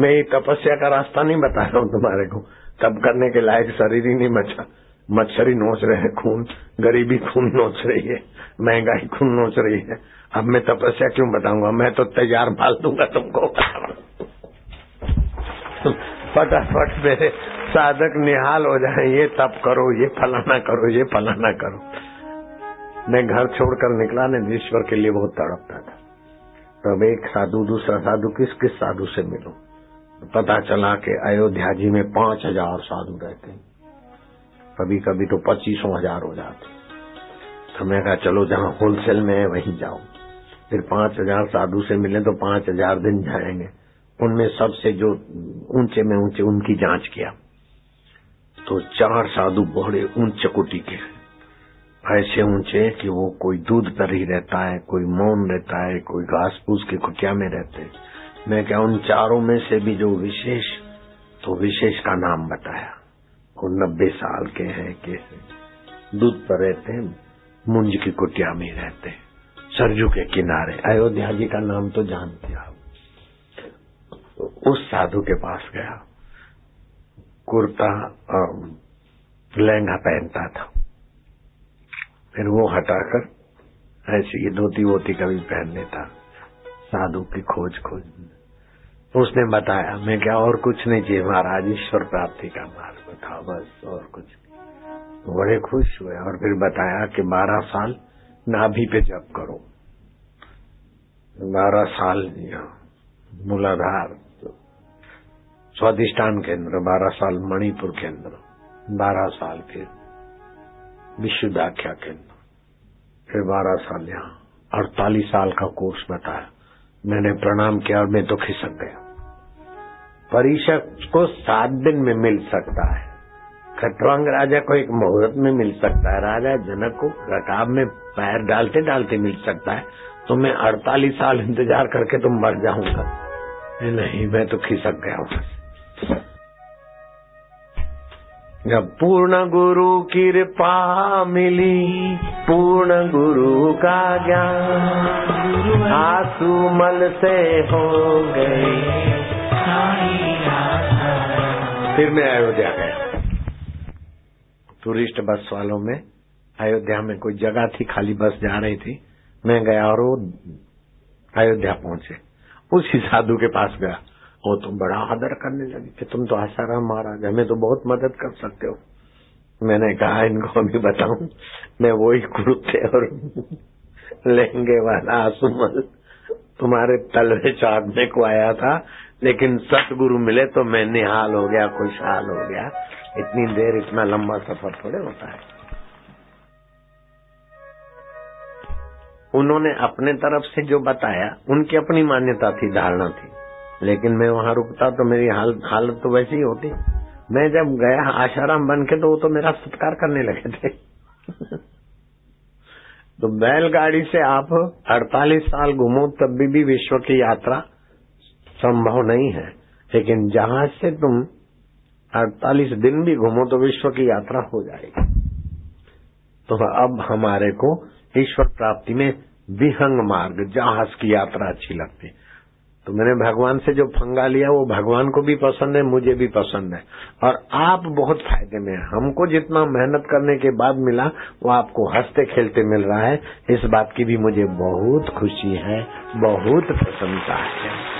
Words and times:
मैं 0.00 0.10
ये 0.10 0.22
तपस्या 0.22 0.76
का 0.76 0.88
रास्ता 0.88 1.22
नहीं 1.22 1.36
बता 1.36 1.62
रहा 1.62 1.78
हूँ 1.78 1.88
तुम्हारे 1.88 2.26
को। 2.26 2.40
तब 2.82 2.98
करने 2.98 3.30
के 3.30 3.40
लायक 3.40 3.70
शरीर 3.70 4.06
ही 4.06 4.14
नहीं 4.14 4.28
बचा। 4.28 4.66
ही 5.44 5.54
नोच 5.54 5.80
रहे 5.84 5.98
हैं, 5.98 6.14
खून। 6.14 6.44
गरीबी 6.80 7.18
खून 7.18 7.44
नोच 7.44 7.82
रही 7.86 8.08
है। 8.08 8.22
महँगाई 8.60 9.06
खून 9.06 9.28
नोच 9.28 9.54
रही 9.58 9.80
है। 9.80 9.96
अब 10.34 10.44
मैं 10.44 10.62
तपस्या 10.62 11.08
क्यों 11.08 11.40
बताऊँगा? 11.40 11.70
मैं 11.70 11.92
तो 11.94 12.04
तैयार 12.04 12.50
माल 12.50 12.78
दूँगा 12.82 13.04
तुमको। 13.04 13.46
फटाफट 16.34 17.04
मेरे 17.04 17.32
साधक 17.70 18.12
निहाल 18.16 18.62
हो 18.66 18.78
जाए। 18.78 19.08
ये 19.08 19.26
तप 19.26 19.60
करो, 19.64 20.02
ये 20.02 20.08
फलाना 20.08 20.58
करो, 20.58 20.88
ये 20.90 21.04
फलाना 21.04 21.52
करो। 21.52 21.80
मैं 23.12 23.26
घर 23.26 23.46
छोड़कर 23.46 23.88
निकला 24.00 24.26
ने 24.26 24.54
ईश्वर 24.54 24.80
के 24.80 24.96
लिए 24.96 25.10
बहुत 25.10 25.30
तड़पता 25.30 25.78
था। 25.78 25.96
तब 26.84 27.02
एक 27.02 27.26
साधु, 27.26 27.64
दूसरा 27.64 27.98
साधु 27.98 28.28
किस 28.28 28.52
किस 28.52 28.70
साधु 28.70 29.06
से 29.06 29.22
मिलो? 29.22 29.69
पता 30.22 30.58
चला 30.60 30.94
कि 30.96 31.12
अयोध्या 31.26 31.72
जी 31.72 31.90
में 31.90 32.02
पाँच 32.12 32.44
हज़ार 32.46 32.80
साधु 32.80 33.18
रहते 33.22 33.50
हैं। 33.50 33.60
कभी 34.78 34.98
कभी 34.98 35.26
तो 35.26 35.38
पच्चीसों 35.46 35.96
हज़ार 35.98 36.22
हो 36.22 36.34
जाते 36.34 36.78
तो 37.78 37.84
मैं 37.84 38.00
कहा, 38.02 38.14
चलो 38.16 38.44
जहाँ 38.46 38.70
होलसेल 38.80 39.20
में 39.20 39.34
है, 39.34 39.46
वहीं 39.46 39.76
जाओ। 39.78 39.98
फिर 40.70 40.80
पाँच 40.80 41.18
हज़ार 41.20 41.46
साधु 41.46 41.82
से 41.82 41.96
मिले 41.96 42.20
तो 42.20 42.32
पाँच 42.38 42.68
हज़ार 42.68 42.98
दिन 42.98 43.22
जाएँगे। 43.22 43.68
उनमें 44.18 44.48
सबसे 44.48 44.92
जो 44.92 45.12
ऊँचे 45.80 46.02
में 46.02 46.16
ऊँचे, 46.16 46.42
उनकी 46.42 46.74
जाँच 46.74 47.08
किया। 47.14 47.30
तो 48.58 48.80
चार 48.80 49.26
साधु 49.28 49.62
बड़े 49.74 50.04
ऊँचे 50.18 50.48
कोटि 50.48 50.78
के 50.88 50.98
ऐसे 52.04 52.42
ऊँचे 52.44 52.88
कि 52.90 53.08
वो 53.08 53.28
कोई 53.40 53.58
दूध 53.58 53.90
पर 53.96 54.14
ही 54.14 54.24
रहता 54.24 54.58
है, 54.64 54.78
कोई 54.78 55.04
मौन 55.14 55.50
रहता 55.50 55.84
है, 55.86 55.98
कोई 56.02 56.24
घास 56.24 56.60
फूस 56.66 56.86
के 56.90 56.96
कुटिया 56.96 57.32
में 57.34 57.48
रहते 57.48 57.82
मैं 58.48 58.64
क्या 58.66 58.80
उन 58.80 58.98
चारों 58.98 59.40
में 59.40 59.58
से 59.58 59.80
भी 59.80 59.96
जो 59.96 60.16
विशेष 60.16 60.64
तो 61.44 61.54
विशेष 61.54 62.00
का 62.00 62.14
नाम 62.14 62.48
बताया। 62.48 62.90
वो 63.56 63.86
नब्बे 63.86 64.08
साल 64.08 64.46
के 64.46 64.64
हैं, 64.64 64.94
कि 64.94 65.18
दूध 66.18 66.34
पर 66.34 66.66
रहते 66.66 66.92
हैं, 66.92 67.16
मुंज 67.68 67.96
की 68.04 68.10
कुटिया 68.10 68.52
में 68.52 68.72
रहते 68.72 69.08
हैं, 69.10 69.18
सरजू 69.70 70.08
के 70.08 70.24
किनारे। 70.24 70.92
अयोध्या 70.92 71.32
जी 71.32 71.44
का 71.44 71.58
नाम 71.58 71.90
तो 71.90 72.02
जानते 72.02 72.54
आप। 72.54 72.74
उस 74.66 74.90
साधु 74.90 75.20
के 75.20 75.34
पास 75.34 75.62
गया। 75.74 76.06
कुर्ता 77.46 78.08
लहंगा 79.58 79.96
पहनता 79.96 80.48
था। 80.48 80.64
फिर 82.34 82.44
वो 82.44 82.76
हटाकर, 82.76 83.28
ऐसी 84.18 84.50
धोती 84.50 84.84
वोती 84.84 85.14
कभी 85.14 85.40
पहन 85.40 85.72
लेता 85.74 86.19
साधु 86.90 87.22
की 87.32 87.40
खोज 87.48 87.78
खोज। 87.82 88.02
उसने 89.14 89.44
बताया, 89.50 89.96
मैं 89.98 90.18
क्या 90.20 90.36
और 90.38 90.56
कुछ 90.60 90.86
नहीं 90.88 91.02
चाहिए 91.02 91.22
महाराज, 91.24 91.68
ईश्वर 91.70 92.04
प्राप्ति 92.10 92.48
का 92.48 92.64
मार्ग 92.68 93.14
था 93.24 93.40
बस 93.42 93.84
और 93.86 94.04
कुछ 94.12 94.36
बड़े 95.30 95.58
खुश 95.60 96.00
हुए 96.00 96.16
और 96.18 96.36
फिर 96.38 96.54
बताया 96.60 97.06
कि 97.14 97.22
बारह 97.30 97.60
साल 97.68 97.94
नाभि 98.46 98.86
पे 98.92 99.00
जप 99.02 99.26
करो। 99.36 99.58
बारह 101.52 101.84
साल 101.92 102.22
मूलाधार 103.46 104.14
स्वादिष्ठान 105.76 106.40
केंद्र, 106.40 106.78
बारह 106.86 107.10
साल 107.16 107.38
मणिपुर 107.50 107.90
केंद्र, 108.00 108.30
बारह 108.96 109.28
साल 109.34 109.60
फिर 109.70 109.86
विशुद्धाख्या 111.20 111.92
केंद्र, 112.02 112.34
फिर 113.28 113.42
बारह 113.48 113.76
साल 113.84 114.08
यहाँ 114.08 114.32
अड़तालीस 114.72 115.28
साल 115.28 115.52
का 115.52 115.66
कोर्स 115.78 116.04
बताया। 116.10 116.48
मैंने 117.04 117.32
प्रणाम 117.32 117.78
किया 117.78 117.98
और 117.98 118.06
मैं 118.06 118.26
तो 118.26 118.36
खिसक 118.36 118.72
गया। 118.80 118.98
परिषद 120.32 120.96
को 121.12 121.26
सात 121.26 121.70
दिन 121.70 121.96
में 121.96 122.14
मिल 122.14 122.38
सकता 122.38 122.84
है। 122.96 123.08
खटवांग 123.78 124.28
राजा 124.28 124.60
को 124.60 124.74
एक 124.74 124.90
मुहूर्त 124.90 125.34
में 125.36 125.52
मिल 125.52 125.72
सकता 125.72 126.14
है। 126.14 126.20
राजा 126.20 126.56
जनक 126.56 126.96
को 127.00 127.08
रकाब 127.28 127.68
में 127.68 127.86
पैर 127.86 128.42
डालते 128.42 128.80
डालते 128.80 129.18
मिल 129.18 129.36
सकता 129.46 129.72
है। 129.72 129.84
तो 130.28 130.36
मैं 130.36 130.52
अड़तालीस 130.52 131.14
साल 131.14 131.40
इंतज़ार 131.40 131.86
करके 131.86 132.18
तो 132.18 132.28
मर 132.40 132.62
जाऊँगा। 132.62 133.04
नहीं, 133.82 134.26
मैं 134.26 134.46
तो 134.46 134.58
खिसक 134.58 135.00
गया 135.04 135.16
हूँ। 135.16 135.26
जब 138.66 138.86
पूर्ण 138.86 139.50
गुरु 139.50 140.02
कृपा 140.02 141.24
मिली, 141.24 142.16
पूर्ण 142.24 143.10
गुरु 143.10 143.72
का 143.72 144.26
ज्ञान 144.26 145.82
आँसू 145.82 146.70
मल 146.70 147.12
से 147.20 147.60
हो 147.60 148.20
गए। 148.32 148.64
फिर 151.96 152.10
मैं 152.10 152.36
अयोध्या 152.36 152.70
गया। 152.70 153.22
टूरिस्ट 154.84 155.20
बस 155.20 155.50
वालों 155.52 155.78
में, 155.78 156.02
अयोध्या 156.60 157.00
में 157.00 157.18
कोई 157.18 157.34
जगह 157.34 157.66
थी, 157.66 157.84
खाली 157.84 158.14
बस 158.14 158.32
जा 158.32 158.58
रही 158.58 158.76
थी। 158.76 159.04
मैं 159.46 159.64
गया 159.64 159.86
और 159.86 160.00
वो 160.00 160.32
अयोध्या 161.36 161.72
पहुँचे। 161.72 162.16
उसी 162.72 162.98
साधु 162.98 163.36
के 163.36 163.46
पास 163.46 163.76
गया। 163.80 163.98
वो 164.44 164.56
तो 164.56 164.70
बड़ा 164.70 164.96
आदर 165.12 165.34
करने 165.34 165.64
लगी 165.66 165.88
कि 165.98 166.04
तुम 166.04 166.26
तो 166.26 166.36
आसाराम 166.36 166.84
महाराज 166.84 167.24
हमें 167.24 167.46
तो 167.46 167.54
बहुत 167.54 167.82
मदद 167.86 168.14
कर 168.20 168.30
सकते 168.32 168.66
हो। 168.66 168.78
मैंने 169.60 169.94
कहा, 169.94 170.22
इनको 170.24 170.60
अभी 170.60 170.78
बताऊँ, 170.78 171.28
मैं 171.80 171.92
वही 171.92 172.20
कुर्ते 172.20 172.86
और 172.88 173.04
लहंगे 174.26 174.78
वाला 174.80 175.16
आसुमल। 175.24 175.80
तुम्हारे 176.60 176.96
तलवे 176.96 177.52
चाटने 177.52 178.06
को 178.06 178.24
आया 178.24 178.52
था, 178.52 178.86
लेकिन 179.22 179.58
सतगुरु 179.58 180.18
मिले 180.18 180.46
तो 180.46 180.64
मैं 180.64 180.84
निहाल 180.86 181.34
हो 181.34 181.48
गया, 181.48 181.66
खुशहाल 181.68 182.24
हो 182.24 182.48
गया। 182.48 182.66
इतनी 183.18 183.46
देर, 183.54 183.76
इतना 183.76 184.04
लंबा 184.04 184.38
सफ़र 184.38 184.72
थोड़े 184.84 184.98
होता 184.98 185.30
है। 185.30 185.38
उन्होंने 189.34 189.74
अपने 189.80 190.12
तरफ़ 190.12 190.44
से 190.44 190.62
जो 190.62 190.78
बताया, 190.80 191.36
उनकी 191.50 191.76
अपनी 191.76 192.02
मान्यता 192.02 192.50
थी, 192.52 192.70
धारणा 192.70 193.08
थी। 193.08 193.28
लेकिन 193.82 194.12
मैं 194.12 194.30
वहाँ 194.30 194.54
रुकता 194.54 194.90
तो 194.90 195.10
मेरी 195.10 195.26
हाल, 195.26 195.60
हालत 195.64 196.00
तो 196.02 196.14
वैसी 196.14 196.36
ही 196.36 196.42
होती। 196.42 196.68
मैं 197.32 197.48
जब 197.48 197.76
गया 197.80 198.10
आशाराम 198.10 198.60
बन 198.68 198.84
के 198.84 198.96
तो 198.96 199.10
वो 199.10 199.16
तो 199.16 199.28
मेरा 199.28 199.50
सत्कार 199.50 199.94
करने 199.94 200.22
लगे 200.22 200.50
थे। 200.50 200.68
तो 203.20 203.38
बैलगाड़ी 203.38 204.02
से 204.02 204.22
आप 204.22 204.74
48 204.90 205.42
साल 205.42 205.72
घूमो 205.72 206.06
तब 206.06 206.36
भी, 206.38 206.46
भी 206.46 206.64
विश्व 206.64 206.98
की 206.98 207.20
यात्रा 207.20 207.60
संभव 208.48 209.02
नहीं 209.02 209.32
है। 209.32 209.60
लेकिन 209.94 210.28
जहाज़ 210.28 210.70
से 210.70 210.90
तुम 210.90 211.22
48 212.16 212.72
दिन 212.72 213.02
भी 213.04 213.16
घूमो 213.16 213.46
तो 213.50 213.58
विश्व 213.58 213.90
की 213.90 214.10
यात्रा 214.10 214.40
हो 214.40 214.62
जाएगी। 214.62 215.20
तो 216.48 216.54
अब 216.84 217.00
हमारे 217.00 217.52
को 217.52 217.88
ईश्वर 218.18 218.46
प्राप्ति 218.46 218.94
में 218.94 219.10
विहंग 219.50 220.08
मार्ग 220.08 220.52
जहाज़ 220.54 220.88
की 220.88 221.14
यात्रा 221.14 221.48
अच्छी 221.48 221.74
लगती। 221.74 222.10
तो 222.90 222.94
मैंने 222.94 223.30
भगवान 223.30 223.58
से 223.58 223.74
जो 223.74 223.84
फंगा 223.84 224.26
लिया, 224.26 224.50
वो 224.50 224.66
भगवान 224.66 225.10
को 225.10 225.22
भी 225.22 225.34
पसंद 225.34 225.76
है, 225.76 225.82
मुझे 225.82 226.14
भी 226.14 226.26
पसंद 226.26 226.74
है। 226.74 226.82
और 227.24 227.46
आप 227.52 227.82
बहुत 227.86 228.18
फ़ायदे 228.18 228.58
में 228.58 228.72
है। 228.72 228.86
हमको 228.86 229.26
जितना 229.26 229.64
मेहनत 229.64 230.04
करने 230.06 230.36
के 230.36 230.50
बाद 230.50 230.76
मिला, 230.76 231.06
वो 231.42 231.50
आपको 231.50 231.88
हँसते 231.88 232.24
खेलते 232.24 232.62
मिल 232.62 232.82
रहा 232.84 233.02
है। 233.02 233.20
इस 233.50 233.64
बात 233.64 233.92
की 233.96 234.04
भी 234.04 234.16
मुझे 234.16 234.44
बहुत 234.44 235.08
खुशी 235.08 235.54
है, 235.56 235.86
बहुत 236.16 236.64
प्रसन्नता 236.64 237.34
है। 237.34 237.99